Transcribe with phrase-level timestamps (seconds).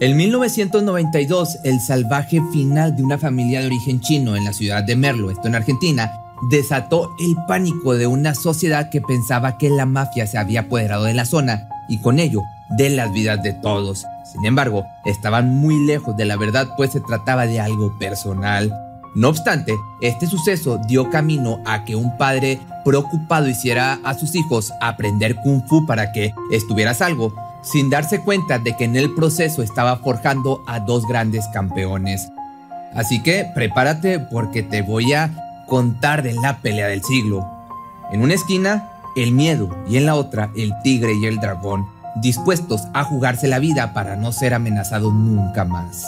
[0.00, 4.94] En 1992, el salvaje final de una familia de origen chino en la ciudad de
[4.94, 6.12] Merlo, esto en Argentina,
[6.50, 11.14] desató el pánico de una sociedad que pensaba que la mafia se había apoderado de
[11.14, 12.42] la zona y con ello
[12.76, 14.06] de las vidas de todos.
[14.24, 18.72] Sin embargo, estaban muy lejos de la verdad pues se trataba de algo personal.
[19.16, 24.72] No obstante, este suceso dio camino a que un padre preocupado hiciera a sus hijos
[24.80, 29.62] aprender kung fu para que estuviera salvo sin darse cuenta de que en el proceso
[29.62, 32.28] estaba forjando a dos grandes campeones.
[32.94, 37.46] Así que prepárate porque te voy a contar de la pelea del siglo.
[38.10, 42.88] En una esquina, el miedo y en la otra, el tigre y el dragón, dispuestos
[42.94, 46.06] a jugarse la vida para no ser amenazados nunca más.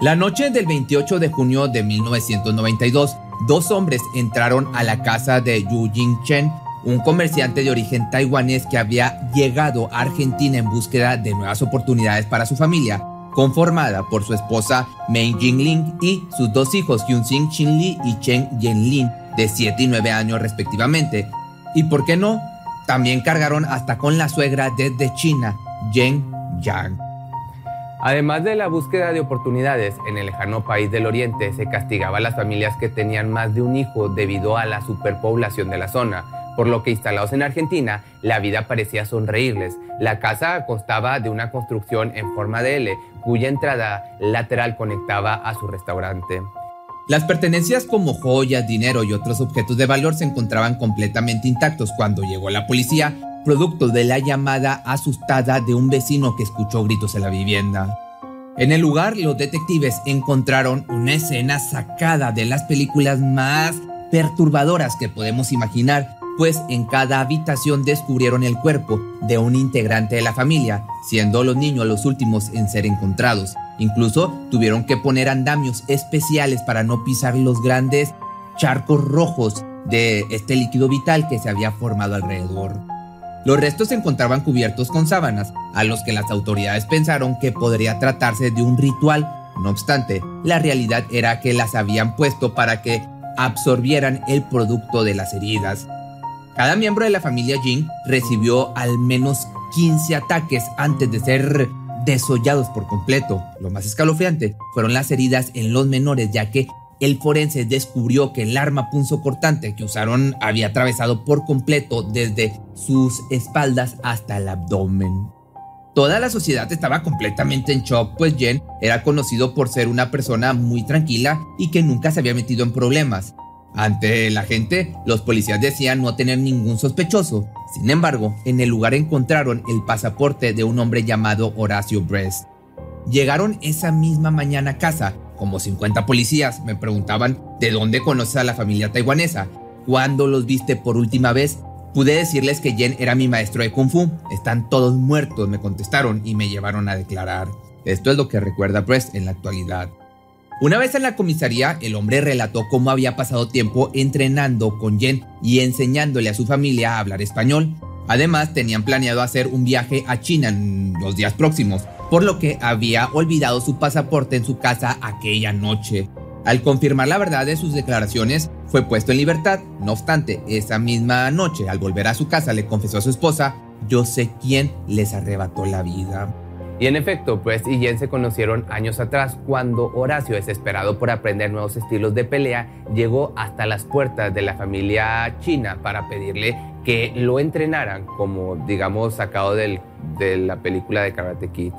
[0.00, 5.62] La noche del 28 de junio de 1992, dos hombres entraron a la casa de
[5.64, 6.50] Yu Jing-chen,
[6.84, 12.24] un comerciante de origen taiwanés que había llegado a Argentina en búsqueda de nuevas oportunidades
[12.24, 17.98] para su familia, conformada por su esposa Mei Jingling y sus dos hijos Hyun-Sing Chin-li
[18.02, 21.28] y Chen Yen-lin, de 7 y 9 años respectivamente.
[21.74, 22.40] Y por qué no,
[22.86, 25.58] también cargaron hasta con la suegra desde China,
[25.92, 26.24] Yen
[26.62, 27.09] Yang.
[28.02, 32.20] Además de la búsqueda de oportunidades en el lejano país del Oriente, se castigaba a
[32.20, 36.24] las familias que tenían más de un hijo debido a la superpoblación de la zona,
[36.56, 39.76] por lo que instalados en Argentina, la vida parecía sonreírles.
[40.00, 45.52] La casa constaba de una construcción en forma de L, cuya entrada lateral conectaba a
[45.54, 46.42] su restaurante.
[47.06, 52.22] Las pertenencias como joyas, dinero y otros objetos de valor se encontraban completamente intactos cuando
[52.22, 53.14] llegó la policía
[53.44, 57.98] producto de la llamada asustada de un vecino que escuchó gritos en la vivienda.
[58.56, 63.76] En el lugar, los detectives encontraron una escena sacada de las películas más
[64.10, 70.22] perturbadoras que podemos imaginar, pues en cada habitación descubrieron el cuerpo de un integrante de
[70.22, 73.54] la familia, siendo los niños los últimos en ser encontrados.
[73.78, 78.14] Incluso tuvieron que poner andamios especiales para no pisar los grandes
[78.56, 82.89] charcos rojos de este líquido vital que se había formado alrededor.
[83.44, 87.98] Los restos se encontraban cubiertos con sábanas, a los que las autoridades pensaron que podría
[87.98, 89.28] tratarse de un ritual.
[89.62, 93.02] No obstante, la realidad era que las habían puesto para que
[93.36, 95.86] absorbieran el producto de las heridas.
[96.56, 101.68] Cada miembro de la familia Jin recibió al menos 15 ataques antes de ser
[102.04, 103.42] desollados por completo.
[103.60, 106.66] Lo más escalofriante fueron las heridas en los menores, ya que
[107.00, 113.20] el forense descubrió que el arma punzocortante que usaron había atravesado por completo desde sus
[113.30, 115.28] espaldas hasta el abdomen.
[115.94, 120.52] Toda la sociedad estaba completamente en shock, pues Jen era conocido por ser una persona
[120.52, 123.34] muy tranquila y que nunca se había metido en problemas.
[123.74, 127.48] Ante la gente, los policías decían no tener ningún sospechoso.
[127.74, 132.44] Sin embargo, en el lugar encontraron el pasaporte de un hombre llamado Horacio Brest.
[133.08, 138.44] Llegaron esa misma mañana a casa como 50 policías me preguntaban de dónde conoces a
[138.44, 139.48] la familia taiwanesa,
[139.86, 141.58] cuándo los viste por última vez.
[141.94, 144.10] Pude decirles que Jen era mi maestro de kung fu.
[144.30, 147.48] Están todos muertos, me contestaron y me llevaron a declarar.
[147.86, 149.88] Esto es lo que recuerda Press en la actualidad.
[150.60, 155.24] Una vez en la comisaría, el hombre relató cómo había pasado tiempo entrenando con Jen
[155.42, 157.74] y enseñándole a su familia a hablar español.
[158.08, 162.58] Además, tenían planeado hacer un viaje a China en los días próximos, por lo que
[162.60, 166.08] había olvidado su pasaporte en su casa aquella noche.
[166.44, 169.60] Al confirmar la verdad de sus declaraciones, fue puesto en libertad.
[169.80, 173.54] No obstante, esa misma noche, al volver a su casa, le confesó a su esposa,
[173.88, 176.34] yo sé quién les arrebató la vida.
[176.80, 181.50] Y en efecto, Prest y Jen se conocieron años atrás cuando Horacio, desesperado por aprender
[181.50, 187.12] nuevos estilos de pelea, llegó hasta las puertas de la familia china para pedirle que
[187.14, 189.78] lo entrenaran, como digamos sacado de
[190.38, 191.74] la película de Karate Kid.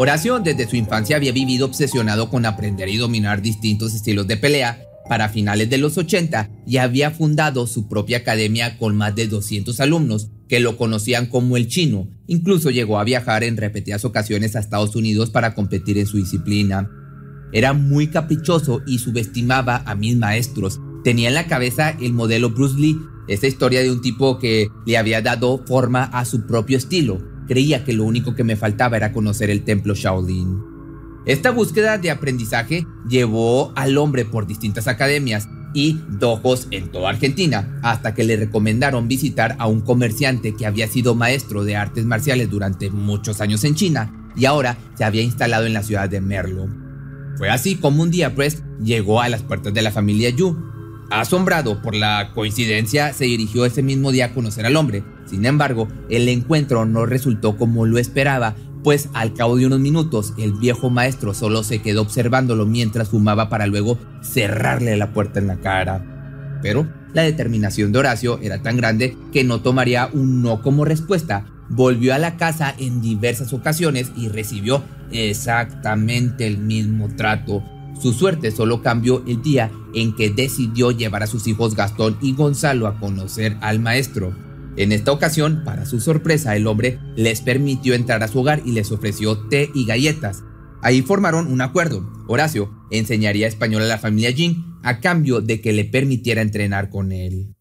[0.00, 4.80] Horacio desde su infancia había vivido obsesionado con aprender y dominar distintos estilos de pelea.
[5.08, 9.80] Para finales de los 80 ya había fundado su propia academia con más de 200
[9.80, 12.06] alumnos que lo conocían como el chino.
[12.28, 16.88] Incluso llegó a viajar en repetidas ocasiones a Estados Unidos para competir en su disciplina.
[17.52, 20.78] Era muy caprichoso y subestimaba a mis maestros.
[21.02, 24.96] Tenía en la cabeza el modelo Bruce Lee, esa historia de un tipo que le
[24.96, 27.36] había dado forma a su propio estilo.
[27.48, 30.62] Creía que lo único que me faltaba era conocer el templo Shaolin.
[31.26, 37.80] Esta búsqueda de aprendizaje llevó al hombre por distintas academias y dojos en toda Argentina,
[37.82, 42.50] hasta que le recomendaron visitar a un comerciante que había sido maestro de artes marciales
[42.50, 46.68] durante muchos años en China y ahora se había instalado en la ciudad de Merlo.
[47.36, 50.56] Fue así como un día Press llegó a las puertas de la familia Yu.
[51.10, 55.04] Asombrado por la coincidencia, se dirigió ese mismo día a conocer al hombre.
[55.28, 60.32] Sin embargo, el encuentro no resultó como lo esperaba, pues al cabo de unos minutos
[60.38, 65.48] el viejo maestro solo se quedó observándolo mientras fumaba para luego cerrarle la puerta en
[65.48, 66.58] la cara.
[66.62, 71.44] Pero la determinación de Horacio era tan grande que no tomaría un no como respuesta.
[71.68, 77.62] Volvió a la casa en diversas ocasiones y recibió exactamente el mismo trato.
[78.00, 82.34] Su suerte solo cambió el día en que decidió llevar a sus hijos Gastón y
[82.34, 84.47] Gonzalo a conocer al maestro.
[84.78, 88.70] En esta ocasión, para su sorpresa, el hombre les permitió entrar a su hogar y
[88.70, 90.44] les ofreció té y galletas.
[90.82, 92.08] Ahí formaron un acuerdo.
[92.28, 97.10] Horacio enseñaría español a la familia Jin a cambio de que le permitiera entrenar con
[97.10, 97.56] él.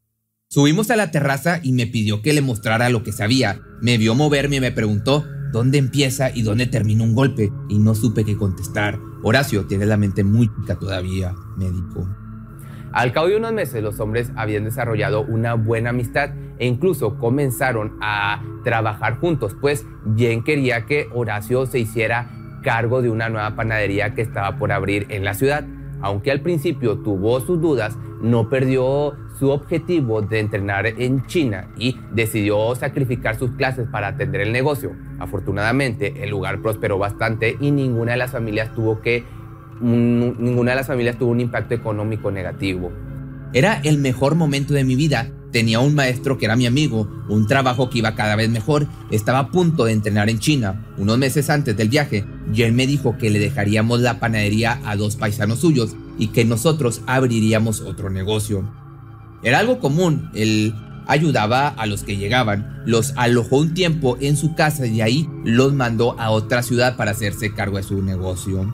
[0.48, 3.62] Subimos a la terraza y me pidió que le mostrara lo que sabía.
[3.82, 7.96] Me vio moverme y me preguntó dónde empieza y dónde termina un golpe y no
[7.96, 9.00] supe qué contestar.
[9.24, 12.27] Horacio tiene la mente muy chica todavía, me dijo.
[12.98, 17.96] Al cabo de unos meses los hombres habían desarrollado una buena amistad e incluso comenzaron
[18.02, 22.28] a trabajar juntos, pues bien quería que Horacio se hiciera
[22.64, 25.64] cargo de una nueva panadería que estaba por abrir en la ciudad.
[26.02, 32.00] Aunque al principio tuvo sus dudas, no perdió su objetivo de entrenar en China y
[32.14, 34.94] decidió sacrificar sus clases para atender el negocio.
[35.20, 39.24] Afortunadamente, el lugar prosperó bastante y ninguna de las familias tuvo que
[39.82, 42.92] ninguna de las familias tuvo un impacto económico negativo.
[43.54, 45.32] Era el mejor momento de mi vida.
[45.52, 48.88] Tenía un maestro que era mi amigo, un trabajo que iba cada vez mejor.
[49.10, 50.86] Estaba a punto de entrenar en China.
[50.98, 55.16] Unos meses antes del viaje, Jen me dijo que le dejaríamos la panadería a dos
[55.16, 58.70] paisanos suyos y que nosotros abriríamos otro negocio.
[59.42, 60.74] Era algo común, él
[61.08, 65.74] ayudaba a los que llegaban, los alojó un tiempo en su casa y ahí los
[65.74, 68.74] mandó a otra ciudad para hacerse cargo de su negocio.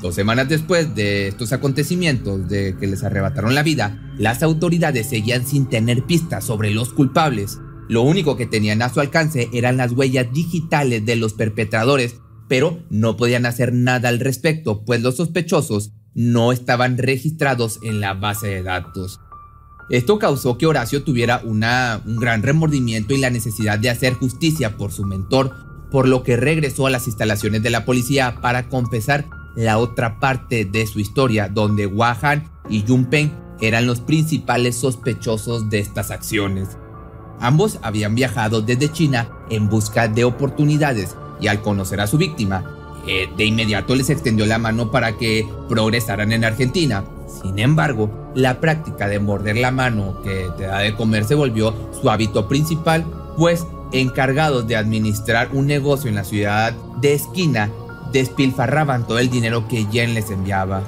[0.00, 5.44] Dos semanas después de estos acontecimientos de que les arrebataron la vida, las autoridades seguían
[5.44, 7.58] sin tener pistas sobre los culpables.
[7.88, 12.78] Lo único que tenían a su alcance eran las huellas digitales de los perpetradores, pero
[12.90, 18.46] no podían hacer nada al respecto, pues los sospechosos no estaban registrados en la base
[18.46, 19.18] de datos.
[19.90, 24.92] Esto causó que Horacio tuviera un gran remordimiento y la necesidad de hacer justicia por
[24.92, 25.54] su mentor,
[25.90, 29.26] por lo que regresó a las instalaciones de la policía para confesar
[29.58, 35.80] la otra parte de su historia, donde Wahan y Junpeng eran los principales sospechosos de
[35.80, 36.78] estas acciones.
[37.40, 42.76] Ambos habían viajado desde China en busca de oportunidades y al conocer a su víctima,
[43.08, 47.04] eh, de inmediato les extendió la mano para que progresaran en Argentina.
[47.42, 51.74] Sin embargo, la práctica de morder la mano que te da de comer se volvió
[52.00, 53.04] su hábito principal,
[53.36, 57.72] pues encargados de administrar un negocio en la ciudad de esquina
[58.12, 60.82] despilfarraban todo el dinero que Jen les enviaba.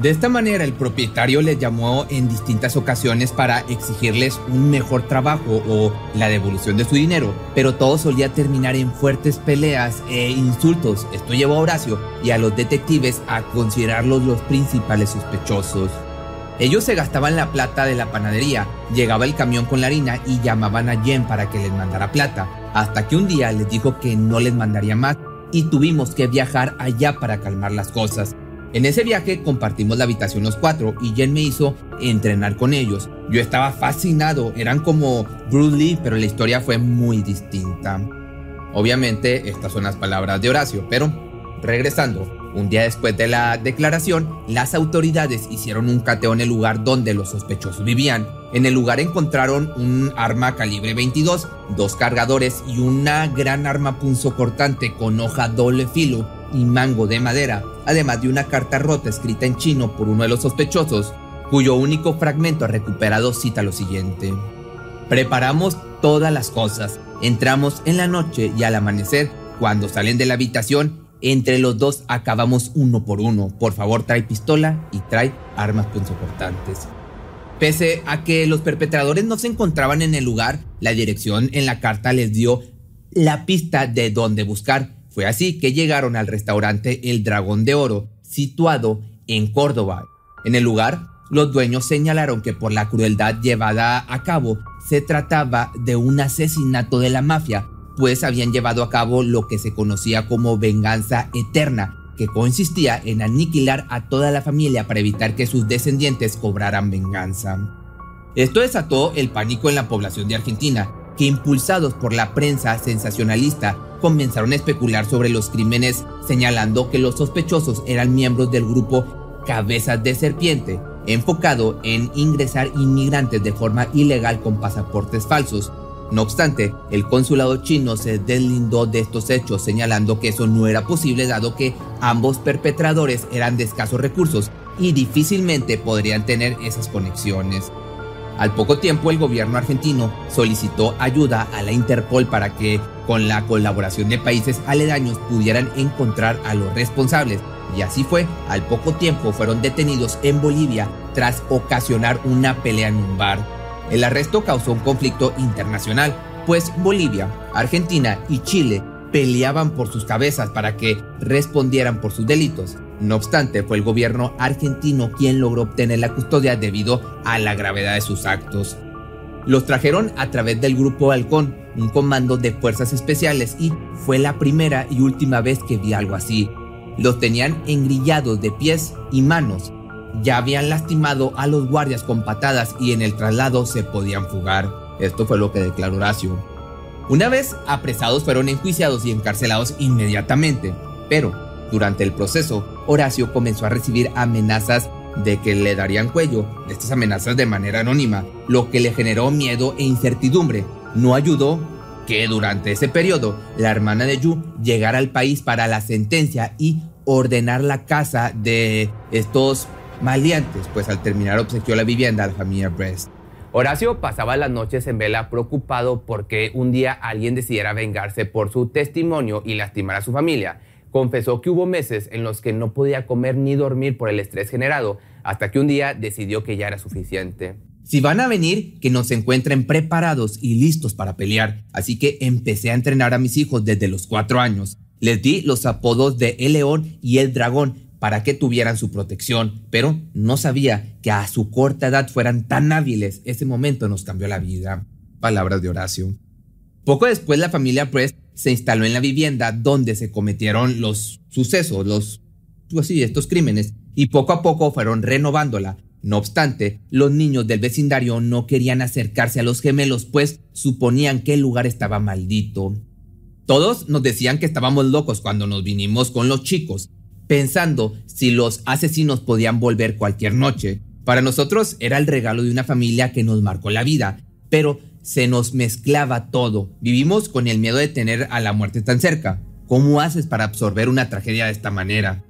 [0.00, 5.62] De esta manera el propietario les llamó en distintas ocasiones para exigirles un mejor trabajo
[5.68, 11.06] o la devolución de su dinero, pero todo solía terminar en fuertes peleas e insultos.
[11.12, 15.90] Esto llevó a Horacio y a los detectives a considerarlos los principales sospechosos.
[16.58, 20.40] Ellos se gastaban la plata de la panadería, llegaba el camión con la harina y
[20.40, 24.16] llamaban a Jen para que les mandara plata, hasta que un día les dijo que
[24.16, 25.18] no les mandaría más
[25.52, 28.36] y tuvimos que viajar allá para calmar las cosas.
[28.72, 33.08] En ese viaje compartimos la habitación los cuatro y Jen me hizo entrenar con ellos.
[33.28, 38.00] Yo estaba fascinado, eran como Bruce Lee, pero la historia fue muy distinta.
[38.72, 41.12] Obviamente estas son las palabras de Horacio, pero
[41.62, 46.84] regresando, un día después de la declaración, las autoridades hicieron un cateo en el lugar
[46.84, 48.26] donde los sospechosos vivían.
[48.52, 53.98] En el lugar encontraron un arma calibre 22, dos cargadores y una gran arma
[54.36, 59.46] cortante con hoja doble filo y mango de madera, además de una carta rota escrita
[59.46, 61.12] en chino por uno de los sospechosos,
[61.50, 64.34] cuyo único fragmento recuperado cita lo siguiente.
[65.08, 70.34] Preparamos todas las cosas, entramos en la noche y al amanecer, cuando salen de la
[70.34, 73.48] habitación, entre los dos acabamos uno por uno.
[73.58, 76.88] Por favor, trae pistola y trae armas punzocortantes.
[77.58, 81.78] Pese a que los perpetradores no se encontraban en el lugar, la dirección en la
[81.80, 82.62] carta les dio
[83.10, 84.96] la pista de dónde buscar.
[85.10, 90.06] Fue así que llegaron al restaurante El Dragón de Oro, situado en Córdoba.
[90.44, 94.58] En el lugar, los dueños señalaron que por la crueldad llevada a cabo
[94.88, 99.58] se trataba de un asesinato de la mafia, pues habían llevado a cabo lo que
[99.58, 105.36] se conocía como venganza eterna, que consistía en aniquilar a toda la familia para evitar
[105.36, 107.58] que sus descendientes cobraran venganza.
[108.36, 113.76] Esto desató el pánico en la población de Argentina, que impulsados por la prensa sensacionalista
[114.00, 120.02] comenzaron a especular sobre los crímenes, señalando que los sospechosos eran miembros del grupo Cabezas
[120.02, 125.72] de Serpiente, enfocado en ingresar inmigrantes de forma ilegal con pasaportes falsos.
[126.10, 130.84] No obstante, el consulado chino se deslindó de estos hechos, señalando que eso no era
[130.84, 137.70] posible dado que ambos perpetradores eran de escasos recursos y difícilmente podrían tener esas conexiones.
[138.38, 143.46] Al poco tiempo el gobierno argentino solicitó ayuda a la Interpol para que, con la
[143.46, 147.40] colaboración de países aledaños, pudieran encontrar a los responsables.
[147.76, 152.96] Y así fue, al poco tiempo fueron detenidos en Bolivia tras ocasionar una pelea en
[152.96, 153.59] un bar.
[153.90, 156.14] El arresto causó un conflicto internacional,
[156.46, 158.82] pues Bolivia, Argentina y Chile
[159.12, 162.76] peleaban por sus cabezas para que respondieran por sus delitos.
[163.00, 167.94] No obstante, fue el gobierno argentino quien logró obtener la custodia debido a la gravedad
[167.94, 168.76] de sus actos.
[169.46, 173.72] Los trajeron a través del Grupo Halcón, un comando de fuerzas especiales, y
[174.04, 176.50] fue la primera y última vez que vi algo así.
[176.98, 179.72] Los tenían engrillados de pies y manos.
[180.22, 184.70] Ya habían lastimado a los guardias con patadas y en el traslado se podían fugar.
[184.98, 186.38] Esto fue lo que declaró Horacio.
[187.08, 190.74] Una vez apresados fueron enjuiciados y encarcelados inmediatamente,
[191.08, 191.32] pero
[191.70, 194.88] durante el proceso, Horacio comenzó a recibir amenazas
[195.24, 199.74] de que le darían cuello, estas amenazas de manera anónima, lo que le generó miedo
[199.78, 200.64] e incertidumbre.
[200.94, 201.58] No ayudó
[202.06, 206.82] que durante ese periodo la hermana de Yu llegara al país para la sentencia y
[207.04, 209.68] ordenar la casa de estos
[210.02, 213.08] maleantes, pues al terminar obsequió la vivienda a la familia Brest.
[213.52, 218.68] Horacio pasaba las noches en vela preocupado porque un día alguien decidiera vengarse por su
[218.68, 220.60] testimonio y lastimar a su familia.
[220.92, 224.50] Confesó que hubo meses en los que no podía comer ni dormir por el estrés
[224.50, 227.56] generado, hasta que un día decidió que ya era suficiente.
[227.82, 231.64] Si van a venir, que nos encuentren preparados y listos para pelear.
[231.72, 234.78] Así que empecé a entrenar a mis hijos desde los cuatro años.
[235.00, 239.62] Les di los apodos de El León y El Dragón para que tuvieran su protección,
[239.70, 243.20] pero no sabía que a su corta edad fueran tan hábiles.
[243.24, 244.86] Ese momento nos cambió la vida.
[245.20, 246.16] Palabras de Horacio.
[246.84, 251.86] Poco después la familia Prest se instaló en la vivienda donde se cometieron los sucesos,
[251.86, 252.22] los,
[252.70, 255.76] pues estos crímenes, y poco a poco fueron renovándola.
[256.02, 261.34] No obstante, los niños del vecindario no querían acercarse a los gemelos, pues suponían que
[261.34, 262.80] el lugar estaba maldito.
[263.44, 266.88] Todos nos decían que estábamos locos cuando nos vinimos con los chicos,
[267.30, 270.80] pensando si los asesinos podían volver cualquier noche.
[271.04, 274.18] Para nosotros era el regalo de una familia que nos marcó la vida,
[274.48, 276.72] pero se nos mezclaba todo.
[276.80, 279.40] Vivimos con el miedo de tener a la muerte tan cerca.
[279.68, 282.24] ¿Cómo haces para absorber una tragedia de esta manera?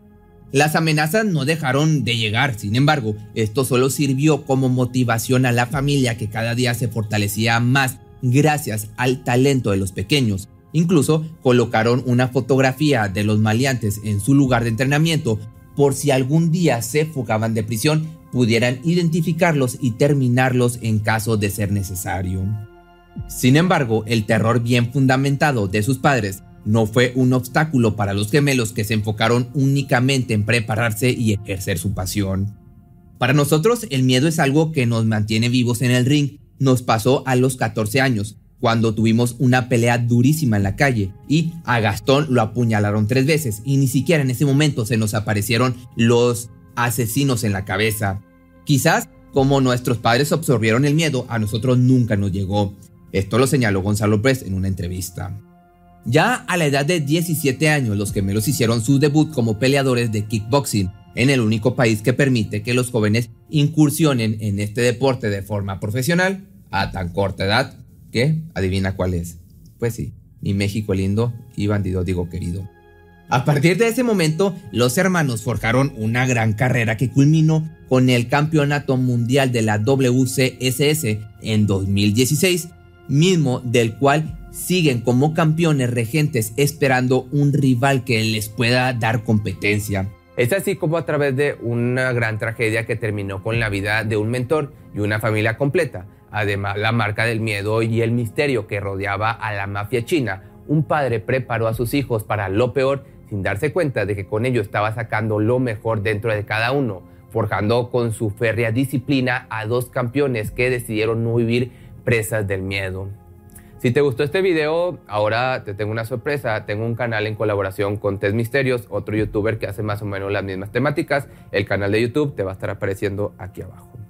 [0.53, 5.65] Las amenazas no dejaron de llegar, sin embargo, esto solo sirvió como motivación a la
[5.65, 10.51] familia que cada día se fortalecía más gracias al talento de los pequeños.
[10.73, 15.39] Incluso colocaron una fotografía de los maleantes en su lugar de entrenamiento
[15.77, 21.51] por si algún día se fugaban de prisión pudieran identificarlos y terminarlos en caso de
[21.51, 22.43] ser necesario.
[23.29, 28.31] Sin embargo, el terror bien fundamentado de sus padres no fue un obstáculo para los
[28.31, 32.57] gemelos que se enfocaron únicamente en prepararse y ejercer su pasión.
[33.19, 36.39] Para nosotros el miedo es algo que nos mantiene vivos en el ring.
[36.59, 38.37] Nos pasó a los 14 años.
[38.61, 43.63] Cuando tuvimos una pelea durísima en la calle y a Gastón lo apuñalaron tres veces
[43.65, 48.21] y ni siquiera en ese momento se nos aparecieron los asesinos en la cabeza.
[48.65, 52.75] Quizás como nuestros padres absorbieron el miedo, a nosotros nunca nos llegó.
[53.13, 55.39] Esto lo señaló Gonzalo Brest en una entrevista.
[56.05, 60.25] Ya a la edad de 17 años, los gemelos hicieron su debut como peleadores de
[60.27, 65.43] kickboxing en el único país que permite que los jóvenes incursionen en este deporte de
[65.43, 67.80] forma profesional a tan corta edad
[68.11, 69.39] que, adivina cuál es.
[69.79, 72.69] Pues sí, mi México lindo y bandido digo querido.
[73.29, 78.29] A partir de ese momento, los hermanos forjaron una gran carrera que culminó con el
[78.29, 82.69] Campeonato Mundial de la WCSS en 2016,
[83.09, 90.09] mismo del cual siguen como campeones regentes esperando un rival que les pueda dar competencia.
[90.37, 94.17] Es así como a través de una gran tragedia que terminó con la vida de
[94.17, 98.81] un mentor y una familia completa, además la marca del miedo y el misterio que
[98.81, 103.43] rodeaba a la mafia china, un padre preparó a sus hijos para lo peor sin
[103.43, 107.91] darse cuenta de que con ello estaba sacando lo mejor dentro de cada uno, forjando
[107.91, 111.73] con su férrea disciplina a dos campeones que decidieron no vivir
[112.05, 113.09] presas del miedo.
[113.79, 116.67] Si te gustó este video, ahora te tengo una sorpresa.
[116.67, 120.31] Tengo un canal en colaboración con Tess Misterios, otro youtuber que hace más o menos
[120.31, 121.29] las mismas temáticas.
[121.51, 124.10] El canal de YouTube te va a estar apareciendo aquí abajo.